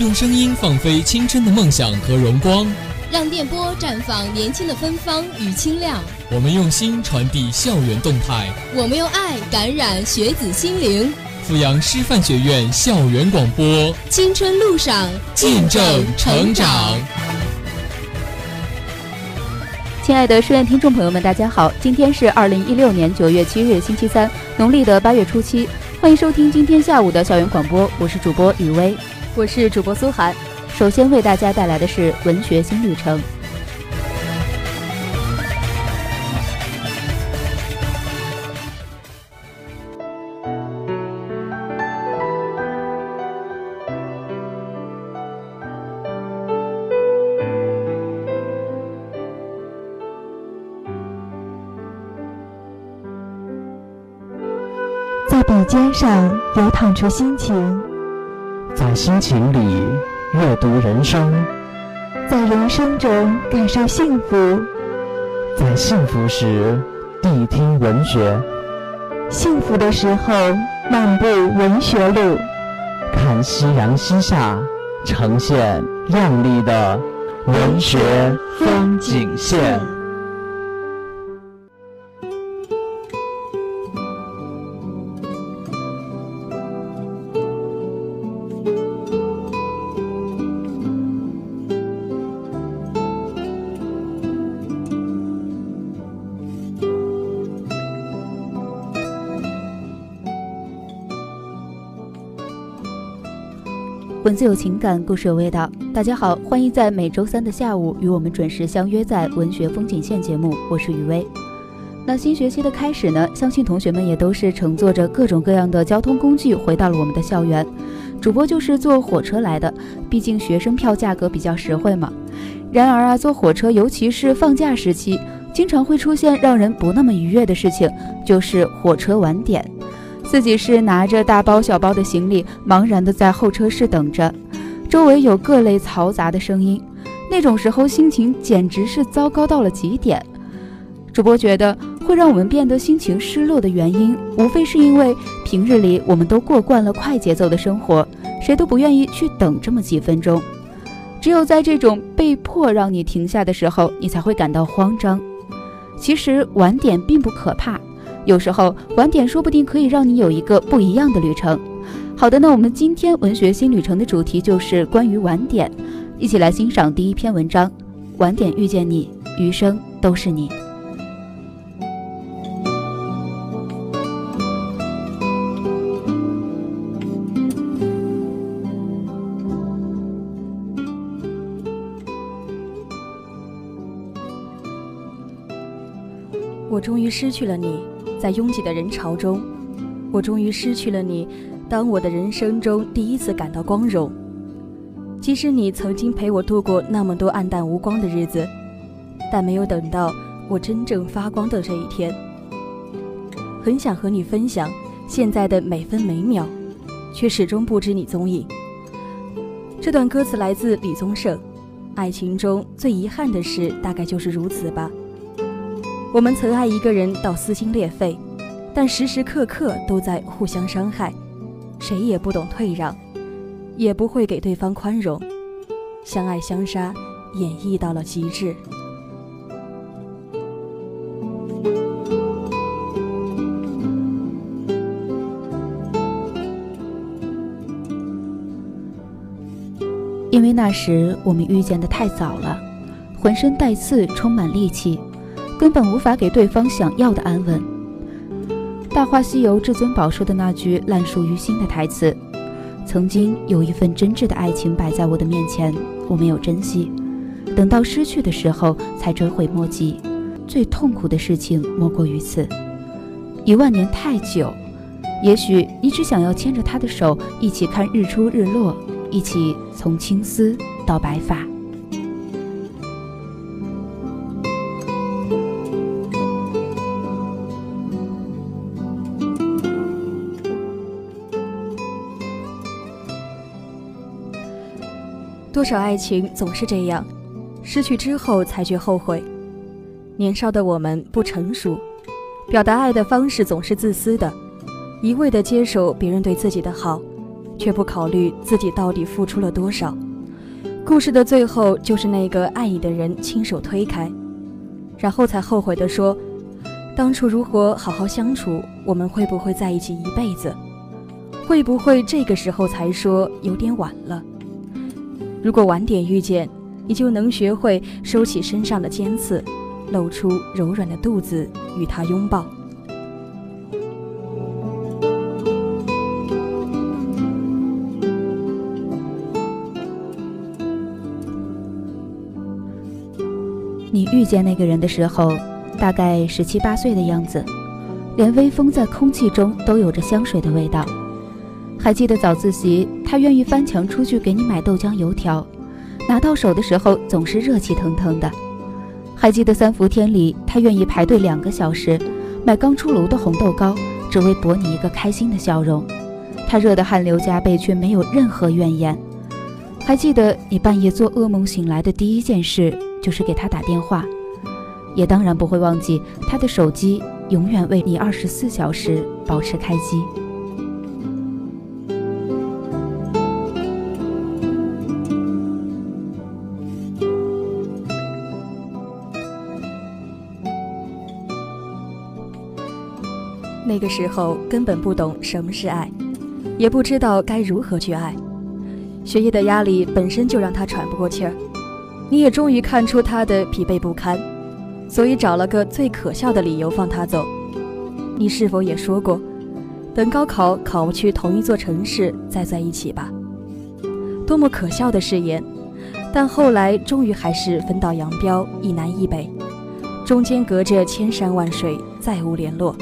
[0.00, 2.66] 用声音放飞青春的梦想和荣光，
[3.12, 6.02] 让电波绽放年轻的芬芳与清亮。
[6.30, 11.12] 我们用心传递校园动态，我们用爱感染学子心灵。
[11.46, 15.82] 阜阳师范学院校园广播，青春路上见证
[16.16, 16.96] 成长。
[20.02, 25.68] 亲爱的书院听众朋友们，大家好，今天是二零一六年九月七日，星期三，农历的八月初七，
[26.00, 28.96] 欢迎收听今天下午的校园广播，我是主播雨薇。
[29.36, 30.34] 我是主播苏涵，
[30.68, 33.18] 首先为大家带来的是文学新旅程。
[55.28, 57.89] 在笔尖上流淌出心情。
[59.02, 59.82] 心情里
[60.34, 61.32] 阅读人生，
[62.28, 64.60] 在人生中感受幸福，
[65.56, 66.78] 在幸福时
[67.22, 68.38] 谛听文学。
[69.30, 70.34] 幸福的时候
[70.90, 72.36] 漫步文学路，
[73.10, 74.58] 看夕阳西下，
[75.06, 77.00] 呈现亮丽的
[77.46, 77.98] 文学
[78.58, 79.80] 风景线。
[104.30, 105.68] 文字有情感，故事有味道。
[105.92, 111.26] 大家好，欢迎在每周三的下午与我们准时相约在《文学风景线》节目，我是雨薇。
[112.06, 117.66] 那新学期的开始呢，相信同学们也都是乘坐着各种各样的交通工具回到了我们的校园。
[118.20, 119.74] 主播就是坐火车来的，
[120.08, 122.12] 毕竟学生票价格比较实惠嘛。
[122.70, 125.18] 然而啊，坐火车尤其是放假时期，
[125.52, 127.90] 经常会出现让人不那么愉悦的事情，
[128.24, 129.68] 就是火车晚点。
[130.30, 134.32] 自己是拿着大包小包的行李，茫然的在候车室等着，
[134.88, 136.80] 周围有各类嘈杂的声音，
[137.28, 140.24] 那种时候心情简直是糟糕到了极点。
[141.12, 141.76] 主播觉得
[142.06, 148.06] 会让我们变得心情失落的原因，无非是因为平日里我们都过惯了快节奏的生活，
[148.40, 150.40] 谁都不愿意去等这么几分钟。
[151.20, 155.20] 只有在这种被迫让你停下的时候，你才会感到慌张。
[155.98, 157.80] 其实晚点并不可怕。
[158.30, 161.58] 有时候晚点说不定可以让你有一个不一样的旅程。
[162.16, 165.68] 好的，那我们今天文学新旅程的主题就是关于晚点，
[166.16, 167.66] 一起来欣赏第一篇文章
[168.18, 170.48] 《晚点遇见你，余生都是你》。
[186.70, 187.80] 我终于失去了你。
[188.20, 189.40] 在拥挤的人潮中，
[190.12, 191.26] 我终于失去了你。
[191.70, 194.12] 当我的人生中第一次感到光荣，
[195.22, 198.46] 即使你曾经陪我度过那么多暗淡无光的日子，
[199.32, 200.12] 但没有等到
[200.48, 202.14] 我真正发光的这一天。
[203.62, 204.70] 很想和你分享
[205.06, 206.46] 现在的每分每秒，
[207.14, 208.44] 却始终不知你踪影。
[209.80, 211.38] 这段歌词来自李宗盛。
[211.94, 214.90] 爱情中最遗憾的事，大概就是如此吧。
[216.12, 218.18] 我们曾爱一个人到撕心裂肺，
[218.74, 221.14] 但时时刻刻都在互相伤害，
[221.78, 222.96] 谁也不懂退让，
[223.76, 225.20] 也不会给对方宽容，
[226.04, 226.92] 相爱相杀，
[227.36, 228.56] 演绎到了极致。
[240.32, 242.60] 因为那时我们遇见的太早了，
[243.16, 244.98] 浑身带刺，充满戾气。
[245.60, 247.60] 根本无法给对方想要的安稳。
[248.94, 252.16] 《大话西游》至尊宝说的那句烂熟于心的台词
[252.88, 255.74] ：“曾经有一份真挚的爱情摆在我的面前，
[256.08, 256.90] 我没有珍惜，
[257.54, 260.00] 等到失去的时候才追悔莫及。
[260.48, 262.48] 最痛苦的事情莫过于此。
[263.44, 264.50] 一万年太久，
[265.22, 268.74] 也许你只想要牵着他的手，一起看日出日落，
[269.10, 270.56] 一起从青丝
[270.86, 271.46] 到白发。”
[285.52, 287.04] 多少爱情总是这样，
[287.62, 289.22] 失去之后才觉后悔。
[290.16, 291.76] 年少的我们不成熟，
[292.48, 294.32] 表达爱的方式总是自私的，
[295.02, 297.00] 一味的接受别人对自己的好，
[297.58, 299.96] 却不考虑自己到底付出了多少。
[300.84, 304.10] 故事的最后，就是那个爱你的人亲手推开，
[304.98, 306.16] 然后才后悔的说
[306.96, 310.54] ：“当初如果好好相处，我们会不会在一起一辈子？
[311.46, 314.22] 会不会这个时候才说有点晚了？
[315.42, 316.48] 如果晚点遇见，
[316.86, 319.42] 你就能学会收起身上的尖刺，
[319.90, 321.48] 露出柔软的肚子
[321.78, 322.44] 与他拥抱。”
[333.92, 335.32] 你遇见那个人的时候，
[335.78, 337.44] 大概十七八岁的样子，
[338.16, 340.86] 连微风在空气中都有着香水的味道。
[341.78, 345.44] 还记得早自习，他愿意翻墙出去给你买豆浆油条，
[346.08, 348.30] 拿到手的时候总是热气腾腾的。
[349.16, 351.98] 还记得三伏天里，他愿意排队两个小时
[352.44, 353.74] 买刚出炉的红豆糕，
[354.08, 355.84] 只为博你一个开心的笑容。
[356.46, 358.96] 他热得汗流浃背，却没有任何怨言。
[359.80, 362.72] 还记得你半夜做噩梦醒来的第一件事。
[363.02, 364.04] 就是给他打电话，
[364.94, 370.02] 也当然不会忘记他的手机永远为你二十四小时保持开机。
[383.80, 385.90] 个时候根本不懂什么是爱，
[386.58, 388.14] 也不知道该如何去爱，
[389.04, 391.32] 学业的压力本身就让他喘不过气儿。
[392.10, 394.18] 你也终于看出他的疲惫不堪，
[394.88, 397.24] 所以找了个最可笑的理由放他走。
[398.16, 399.20] 你是否也说过，
[399.94, 403.10] 等高考考不去同一座城市再在一起吧？
[404.26, 405.42] 多么可笑的誓言！
[406.12, 409.30] 但后来终于还是分道扬镳，一南一北，
[410.04, 412.74] 中间隔着千山万水，再无联络。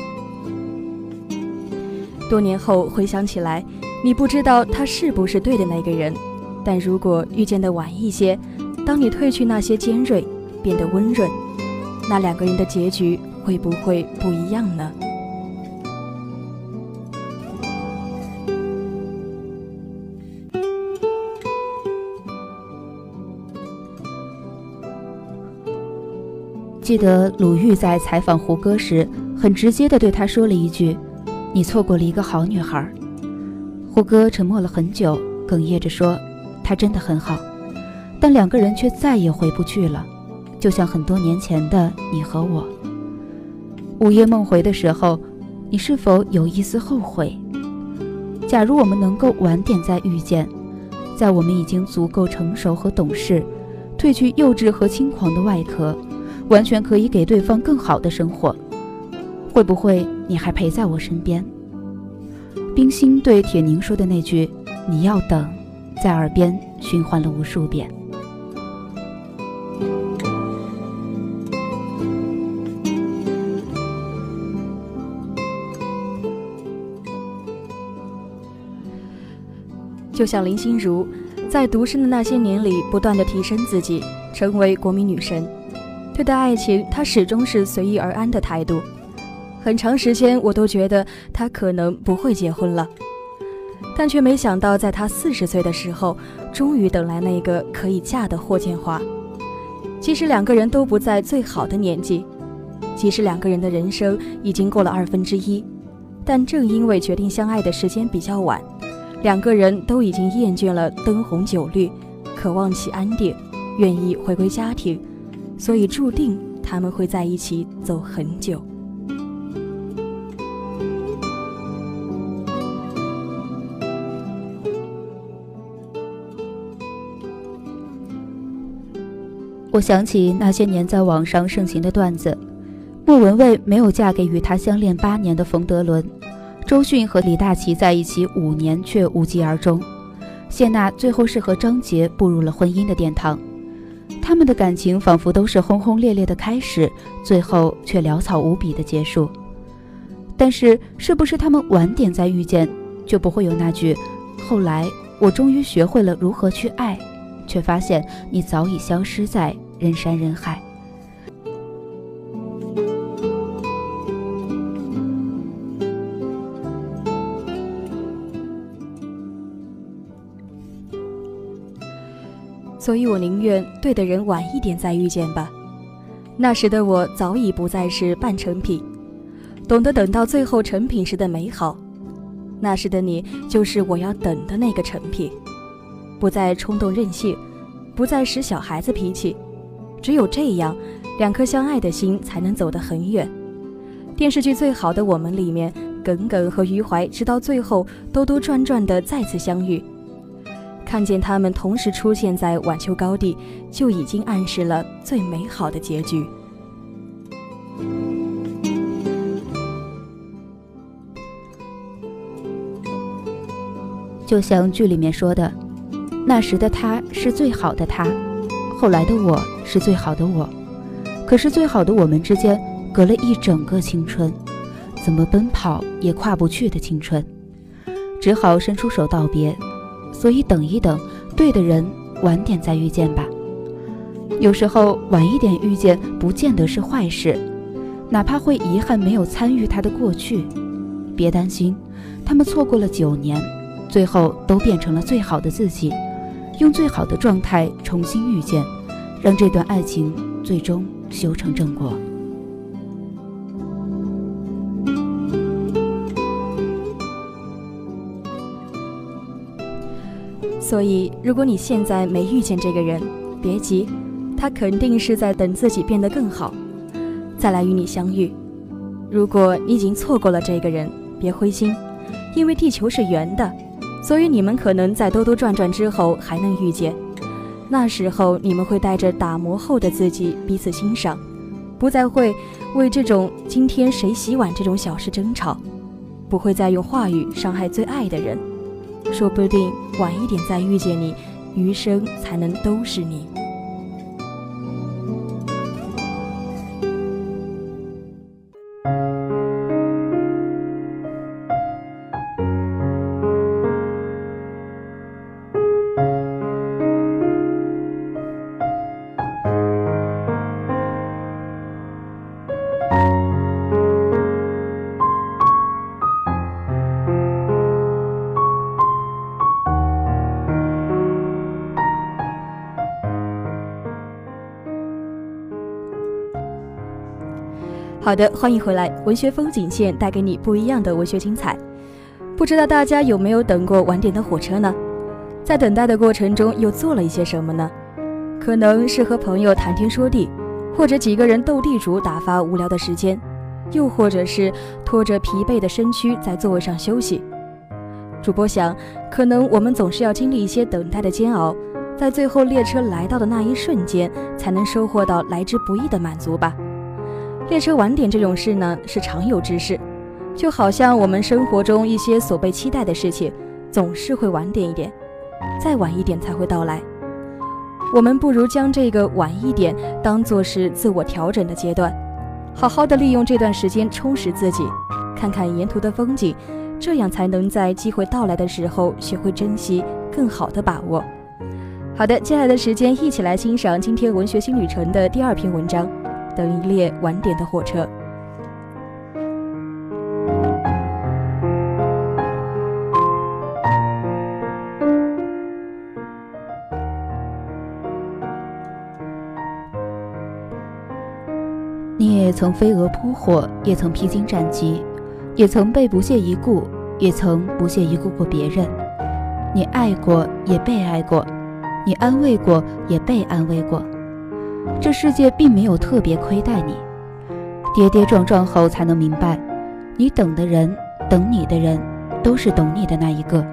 [2.29, 3.65] 多年后回想起来，
[4.05, 6.15] 你不知道他是不是对的那个人，
[6.65, 8.39] 但如果遇见的晚一些。
[8.87, 10.25] 当你褪去那些尖锐，
[10.63, 11.29] 变得温润，
[12.09, 14.91] 那两个人的结局会不会不一样呢？
[26.81, 30.97] 记得鲁豫在采访胡歌时，很直接的对他说了一句
[31.53, 32.91] ：“你错过了一个好女孩。”
[33.91, 35.19] 胡歌沉默了很久，
[35.49, 36.17] 哽咽着说
[36.63, 37.37] ：“她真的很好。”
[38.21, 40.05] 但两个人却再也回不去了，
[40.59, 42.67] 就像很多年前的你和我。
[44.01, 45.19] 午夜梦回的时候，
[45.71, 47.37] 你是否有一丝后悔？
[48.47, 50.49] 假如我们能够晚点再遇见，
[51.17, 53.45] 在我们已经足够成熟和懂事，
[53.99, 55.97] 褪去幼稚和轻狂的外壳，
[56.49, 58.55] 完全可以给对方更好的生活，
[59.53, 61.45] 会不会你还陪在我身边？
[62.77, 64.49] 冰心对铁凝说的那句
[64.89, 65.49] “你要等”，
[66.05, 67.91] 在耳边循环了无数遍。
[80.13, 81.07] 就像林心如，
[81.49, 84.03] 在独身的那些年里，不断的提升自己，
[84.35, 85.49] 成为国民女神。
[86.13, 88.81] 对待爱情，她始终是随遇而安的态度。
[89.63, 92.89] 很长时间，我都觉得他可能不会结婚了，
[93.97, 96.17] 但却没想到，在他四十岁的时候，
[96.53, 99.01] 终于等来那个可以嫁的霍建华。
[100.01, 102.25] 即使两个人都不在最好的年纪，
[102.97, 105.63] 即使两个人的人生已经过了二分之一，
[106.25, 108.63] 但正因为决定相爱的时间比较晚。
[109.23, 111.91] 两个人都已经厌倦了灯红酒绿，
[112.37, 113.35] 渴望起安定，
[113.79, 115.03] 愿意回归家庭，
[115.59, 118.63] 所以注定他们会在一起走很久。
[129.71, 132.37] 我想起那些年在网上盛行的段子：
[133.05, 136.05] 莫文蔚没有嫁给与她相恋八年的冯德伦。
[136.67, 139.81] 周迅和李大齐在一起五年却无疾而终，
[140.49, 143.39] 谢娜最后是和张杰步入了婚姻的殿堂，
[144.23, 146.91] 他们的感情仿佛都是轰轰烈烈的开始，
[147.25, 149.29] 最后却潦草无比的结束。
[150.37, 152.69] 但是，是不是他们晚点再遇见，
[153.05, 153.97] 就不会有那句
[154.49, 154.87] “后来
[155.19, 156.88] 我终于学会了如何去爱，
[157.59, 160.63] 却发现你早已消失在人山人海”。
[172.79, 175.51] 所以我宁愿对的人晚一点再遇见吧。
[176.37, 178.81] 那时的我早已不再是半成品，
[179.67, 181.77] 懂得等到最后成品时的美好。
[182.61, 185.31] 那时的你就是我要等的那个成品，
[186.19, 187.37] 不再冲动任性，
[187.99, 189.37] 不再使小孩子脾气。
[190.01, 190.77] 只有这样，
[191.19, 193.29] 两颗相爱的心才能走得很远。
[194.17, 195.75] 电视剧《最好的我们》里面，
[196.05, 199.83] 耿耿和余淮直到最后兜兜转转的再次相遇，
[200.87, 203.37] 看见他们同时出现在晚秋高地，
[203.69, 206.25] 就已经暗示了最美好的结局。
[214.25, 215.53] 就像剧里面说的，
[216.29, 218.07] 那时的他是最好的他，
[218.79, 220.47] 后来的我是最好的我，
[221.27, 222.61] 可是最好的我们之间
[222.93, 224.31] 隔了一整个青春，
[225.03, 227.25] 怎么奔跑也跨不去的青春，
[228.21, 229.57] 只好伸出手道别。
[230.13, 231.01] 所以等一等，
[231.35, 231.83] 对的人
[232.23, 233.25] 晚点再遇见吧。
[234.39, 237.39] 有时候晚一点遇见，不见得是坏事，
[238.11, 240.45] 哪怕会遗憾没有参与他的过去，
[241.17, 241.75] 别担心，
[242.23, 243.43] 他们错过了九年。
[243.89, 245.91] 最后都变成了最好的自己，
[246.59, 248.65] 用最好的状态重新遇见，
[249.23, 250.13] 让这段爱情
[250.43, 251.93] 最终修成正果。
[260.61, 263.01] 所以，如果你现在没遇见这个人，
[263.41, 263.87] 别急，
[264.37, 266.53] 他肯定是在等自己变得更好，
[267.39, 268.33] 再来与你相遇。
[269.11, 271.75] 如果你已经错过了这个人，别灰心，
[272.35, 273.51] 因为地球是圆的。
[274.09, 276.95] 所以你们可能在兜兜转转之后还能遇见，
[277.69, 281.19] 那时候你们会带着打磨后的自己彼此欣赏，
[281.79, 282.35] 不再会
[282.75, 285.59] 为这种今天谁洗碗这种小事争吵，
[286.27, 288.39] 不会再用话语伤害最爱的人，
[289.13, 291.15] 说不定晚一点再遇见你，
[291.55, 293.27] 余生才能都是你。
[328.09, 331.55] 好的，欢迎回来，文学风景线带给你不一样的文学精彩。
[332.39, 334.75] 不知道大家有没有等过晚点的火车呢？
[335.45, 337.71] 在等待的过程中又做了一些什么呢？
[338.41, 340.27] 可能是和朋友谈天说地，
[340.75, 343.21] 或者几个人斗地主打发无聊的时间，
[343.73, 344.51] 又或者是
[344.87, 347.23] 拖着疲惫的身躯在座位上休息。
[348.23, 348.75] 主播想，
[349.11, 351.55] 可能我们总是要经历一些等待的煎熬，
[351.95, 356.57] 在最后列车来到的那一瞬间，才能收获到来之不易的满足吧。
[357.49, 359.81] 列车晚点这种事呢，是常有之事，
[360.37, 363.33] 就好像我们生活中一些所被期待的事情，
[363.71, 364.93] 总是会晚点一点，
[365.59, 366.83] 再晚一点才会到来。
[367.95, 371.91] 我们不如将这个晚一点当做是自我调整的阶段，
[372.55, 374.63] 好好的利用这段时间充实自己，
[375.17, 376.37] 看看沿途的风景，
[376.79, 379.83] 这样才能在机会到来的时候学会珍惜，
[380.15, 381.03] 更好的把握。
[381.97, 385.89] 好的，接下来的时间一起来欣赏今天文学新旅程的第二篇文章。
[386.39, 387.85] 等一列晚点的火车。
[401.97, 404.85] 你也曾飞蛾扑火，也曾披荆斩棘，
[405.35, 406.63] 也曾被不屑一顾，
[407.01, 408.65] 也曾不屑一顾过别人。
[409.53, 411.25] 你爱过，也被爱过；
[411.85, 413.83] 你安慰过，也被安慰过。
[414.81, 416.75] 这世界并没有特别亏待你，
[417.75, 419.39] 跌跌撞撞后才能明白，
[419.97, 420.75] 你等的人，
[421.11, 421.81] 等你的人，
[422.23, 423.45] 都是懂你的那一个。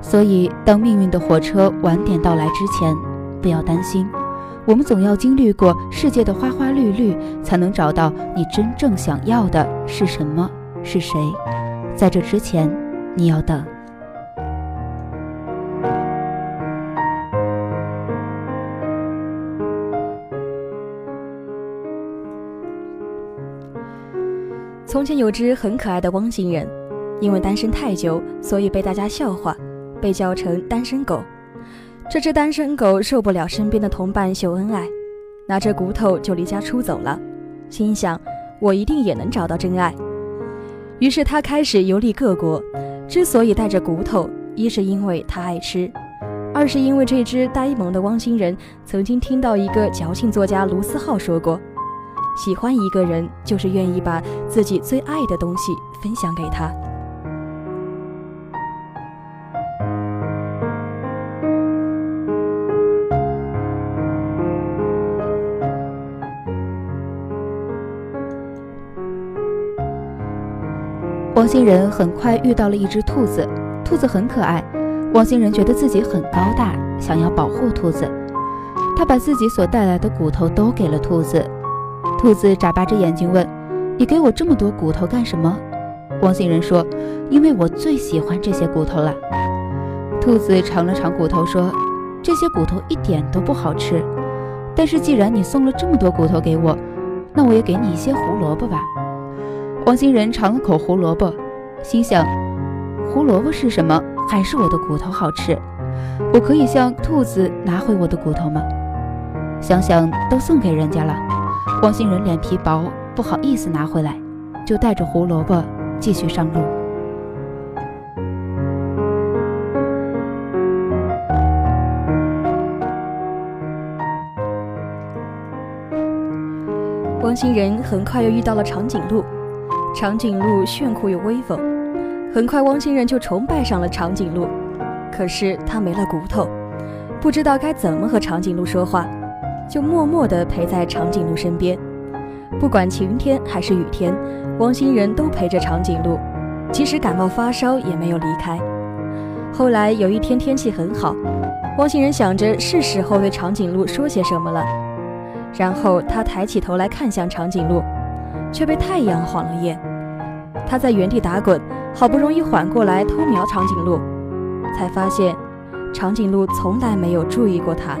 [0.00, 2.94] 所以，当命运的火车晚点到来之前，
[3.42, 4.08] 不要担心，
[4.64, 10.48] 我们总要经历过世界的花花绿绿，才能找到你真正想要的是什么，
[10.82, 11.18] 是谁。
[11.94, 12.70] 在这之前，
[13.14, 13.62] 你要等。
[25.08, 26.68] 前有只很可爱的汪星人，
[27.18, 29.56] 因为单身太久，所以被大家笑话，
[30.02, 31.24] 被叫成单身狗。
[32.10, 34.86] 这只单身狗受不了身边的同伴秀恩爱，
[35.46, 37.18] 拿着骨头就离家出走了，
[37.70, 38.20] 心想
[38.60, 39.94] 我一定也能找到真爱。
[40.98, 42.62] 于是他开始游历各国。
[43.08, 45.90] 之所以带着骨头，一是因为他爱吃，
[46.52, 51.58] 二是因为这只呆萌的汪星人曾经听到一个矫情作家卢思浩说过。
[52.38, 56.72] 喜欢一个人，就是愿意把自己最爱的东西分享给他。
[71.34, 73.46] 王星人很快遇到了一只兔子，
[73.84, 74.62] 兔子很可爱，
[75.12, 78.08] 王星人觉得自己很高大，想要保护兔子，
[78.96, 81.44] 他把自己所带来的骨头都给了兔子。
[82.18, 83.48] 兔子眨巴着眼睛问
[83.96, 85.56] ：“你给我这么多骨头干什么？”
[86.20, 86.84] 王星仁说
[87.30, 89.14] ：“因为我最喜欢这些骨头了。”
[90.20, 91.70] 兔子尝了尝骨头说
[92.20, 94.02] ：“这些骨头一点都不好吃，
[94.74, 96.76] 但是既然你送了这么多骨头给我，
[97.32, 98.80] 那我也给你一些胡萝卜吧。”
[99.86, 101.32] 王星仁尝了口胡萝卜，
[101.84, 102.26] 心想
[103.14, 104.02] ：“胡萝卜是什么？
[104.28, 105.56] 还是我的骨头好吃？
[106.34, 108.60] 我可以向兔子拿回我的骨头吗？”
[109.62, 111.14] 想想都送给人家了，
[111.82, 112.84] 汪星仁脸皮薄，
[113.14, 114.20] 不好意思拿回来，
[114.66, 115.62] 就带着胡萝卜
[116.00, 116.60] 继续上路。
[127.22, 129.22] 汪星人很快又遇到了长颈鹿，
[129.94, 131.60] 长颈鹿炫酷又威风，
[132.34, 134.48] 很快汪星人就崇拜上了长颈鹿。
[135.12, 136.48] 可是他没了骨头，
[137.20, 139.06] 不知道该怎么和长颈鹿说话，
[139.68, 141.78] 就默默地陪在长颈鹿身边。
[142.58, 144.12] 不管晴天还是雨天，
[144.58, 146.18] 汪星人都陪着长颈鹿，
[146.72, 148.58] 即使感冒发烧也没有离开。
[149.52, 151.14] 后来有一天天气很好，
[151.78, 154.64] 汪星人想着是时候对长颈鹿说些什么了。
[155.56, 157.82] 然后他抬起头来看向长颈鹿，
[158.52, 159.78] 却被太阳晃了眼。
[160.66, 161.60] 他在原地打滚，
[161.94, 163.98] 好不容易缓过来偷瞄长颈鹿，
[164.76, 165.34] 才发现
[165.94, 167.96] 长颈鹿从来没有注意过他。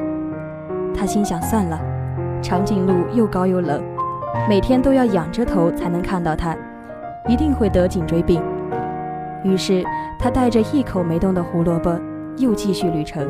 [0.98, 1.78] 他心想：算了，
[2.42, 3.80] 长颈鹿又高又冷，
[4.48, 6.56] 每天都要仰着头才能看到它，
[7.28, 8.42] 一定会得颈椎病。
[9.44, 9.84] 于是
[10.18, 11.96] 他带着一口没动的胡萝卜，
[12.38, 13.24] 又继续旅程。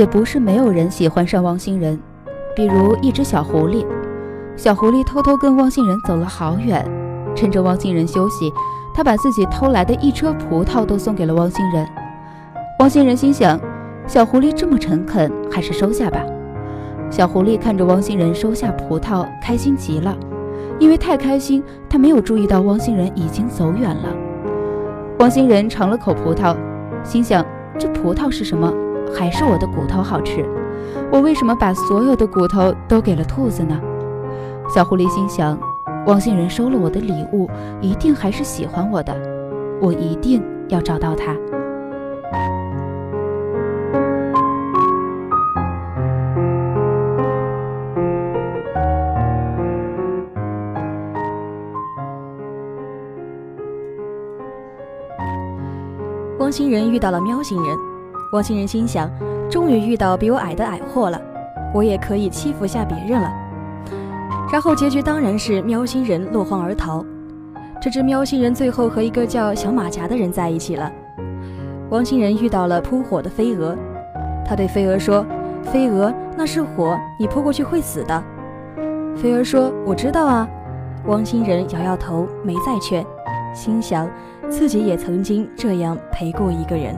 [0.00, 2.00] 也不是没有人喜欢上汪星人，
[2.56, 3.84] 比如一只小狐狸。
[4.56, 6.82] 小狐狸偷偷跟汪星人走了好远，
[7.34, 8.50] 趁着汪星人休息，
[8.94, 11.86] 他把自己偷来的一车葡萄都送给了汪星人。
[12.78, 13.60] 汪星人心想，
[14.06, 16.24] 小狐狸这么诚恳，还是收下吧。
[17.10, 20.16] 小狐狸看着汪星人收下葡萄，开心极了。
[20.78, 24.08] 因为太开心，他没有注意到汪星人已经走远了。
[25.18, 26.56] 汪星人尝了口葡萄，
[27.04, 27.44] 心想：
[27.78, 28.72] 这葡萄是什么？
[29.14, 30.44] 还是我的骨头好吃，
[31.12, 33.80] 我为什么把所有的骨头都给了兔子呢？
[34.74, 35.58] 小狐狸心想：
[36.06, 39.14] 汪星人收了我的礼物，一定还是喜欢我的，
[39.80, 41.36] 我一定要找到他。
[56.38, 57.89] 汪星人遇到了喵星人。
[58.32, 59.10] 汪星人心想：
[59.50, 61.20] 终于遇到比我矮的矮货了，
[61.74, 63.32] 我也可以欺负下别人了。
[64.52, 67.04] 然后结局当然是喵星人落荒而逃。
[67.80, 70.90] 这只喵星人最后和一个叫小马甲的人在一起了。
[71.90, 73.76] 汪星人遇到了扑火的飞蛾，
[74.46, 75.26] 他对飞蛾说
[75.72, 78.22] ：“飞蛾，那是火，你扑过去会死的。”
[79.16, 80.48] 飞蛾说：“我知道啊。”
[81.06, 83.04] 汪星人摇摇头，没再劝，
[83.54, 84.08] 心想
[84.48, 86.94] 自己也曾经这样陪过一个人。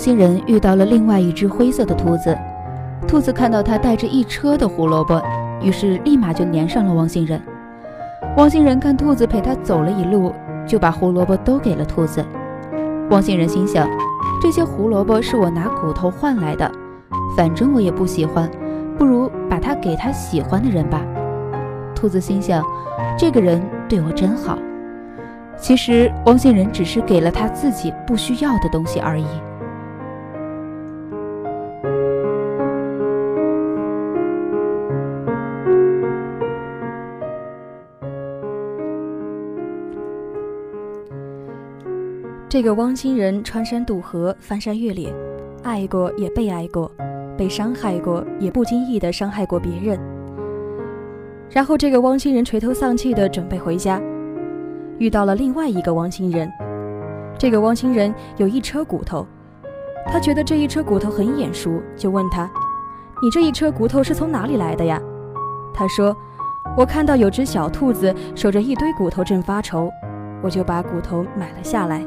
[0.00, 2.36] 星人遇到了另外一只灰色的兔子，
[3.06, 5.20] 兔子看到他带着一车的胡萝卜，
[5.60, 7.38] 于是立马就粘上了汪星人。
[8.38, 10.32] 汪星人看兔子陪他走了一路，
[10.66, 12.24] 就把胡萝卜都给了兔子。
[13.10, 13.86] 汪星人心想，
[14.40, 16.70] 这些胡萝卜是我拿骨头换来的，
[17.36, 18.48] 反正我也不喜欢，
[18.96, 21.02] 不如把它给他喜欢的人吧。
[21.94, 22.64] 兔子心想，
[23.18, 24.56] 这个人对我真好。
[25.58, 29.26] 其实汪星人只是给了他自己不需要的东西而已。
[42.50, 45.14] 这个汪星人穿山渡河，翻山越岭，
[45.62, 46.90] 爱过也被爱过，
[47.38, 49.96] 被伤害过也不经意的伤害过别人。
[51.48, 54.02] 然后这个汪星人垂头丧气的准备回家，
[54.98, 56.50] 遇到了另外一个汪星人。
[57.38, 59.24] 这个汪星人有一车骨头，
[60.06, 62.50] 他觉得这一车骨头很眼熟，就问他
[63.22, 65.00] ：“你这一车骨头是从哪里来的呀？”
[65.72, 66.16] 他说
[66.76, 69.88] ：“我看到有只小兔子守着一堆骨头正发愁，
[70.42, 72.04] 我就把骨头买了下来。”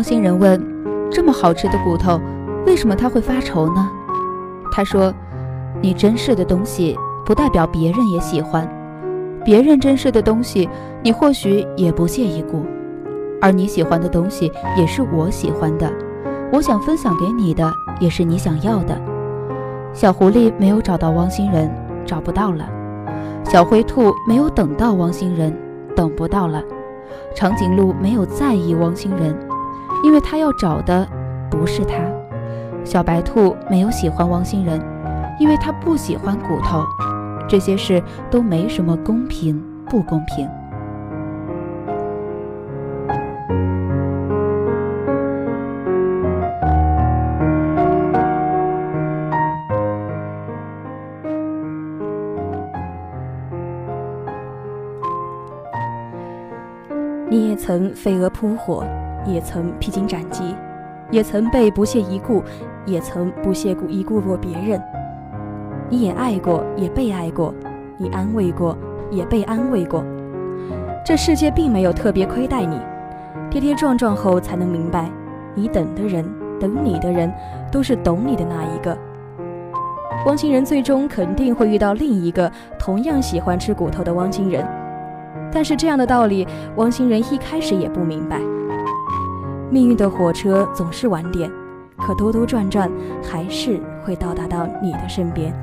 [0.00, 0.58] 汪星人问
[1.12, 2.18] ：“这么好吃的骨头，
[2.64, 3.86] 为什么他会发愁呢？”
[4.72, 5.12] 他说
[5.82, 8.66] ：“你珍视的东西，不代表别人也喜欢；
[9.44, 10.66] 别人珍视的东西，
[11.02, 12.62] 你或许也不屑一顾；
[13.42, 15.92] 而你喜欢的东西，也是我喜欢的。
[16.50, 18.98] 我想分享给你的，也是你想要的。”
[19.92, 21.70] 小狐狸没有找到汪星人，
[22.06, 22.64] 找不到了；
[23.44, 25.54] 小灰兔没有等到汪星人，
[25.94, 26.62] 等不到了；
[27.34, 29.36] 长颈鹿没有在意汪星人。
[30.02, 31.06] 因为他要找的
[31.50, 31.94] 不是他，
[32.84, 34.80] 小白兔没有喜欢汪星人，
[35.38, 36.82] 因为他不喜欢骨头。
[37.48, 40.48] 这些事都没什么公平不公平。
[57.28, 58.84] 你也曾飞蛾扑火。
[59.26, 60.54] 也曾披荆斩棘，
[61.10, 62.42] 也曾被不屑一顾，
[62.86, 64.80] 也曾不屑一顾过别人。
[65.88, 67.52] 你也爱过，也被爱过；
[67.98, 68.76] 你安慰过，
[69.10, 70.04] 也被安慰过。
[71.04, 72.78] 这世界并没有特别亏待你，
[73.50, 75.10] 跌跌撞撞后才能明白，
[75.54, 76.24] 你等的人，
[76.60, 77.32] 等你的人，
[77.72, 78.96] 都是懂你的那一个。
[80.26, 84.64] 汪星人最终肯定会遇到另一个同样喜欢吃骨头的汪星人，
[85.50, 88.38] 但是这样的道理，汪星人一开始也不明白。
[89.70, 91.50] 命运的火车总是晚点
[91.96, 92.90] 可兜兜转转
[93.22, 95.54] 还是会到达到你的身边。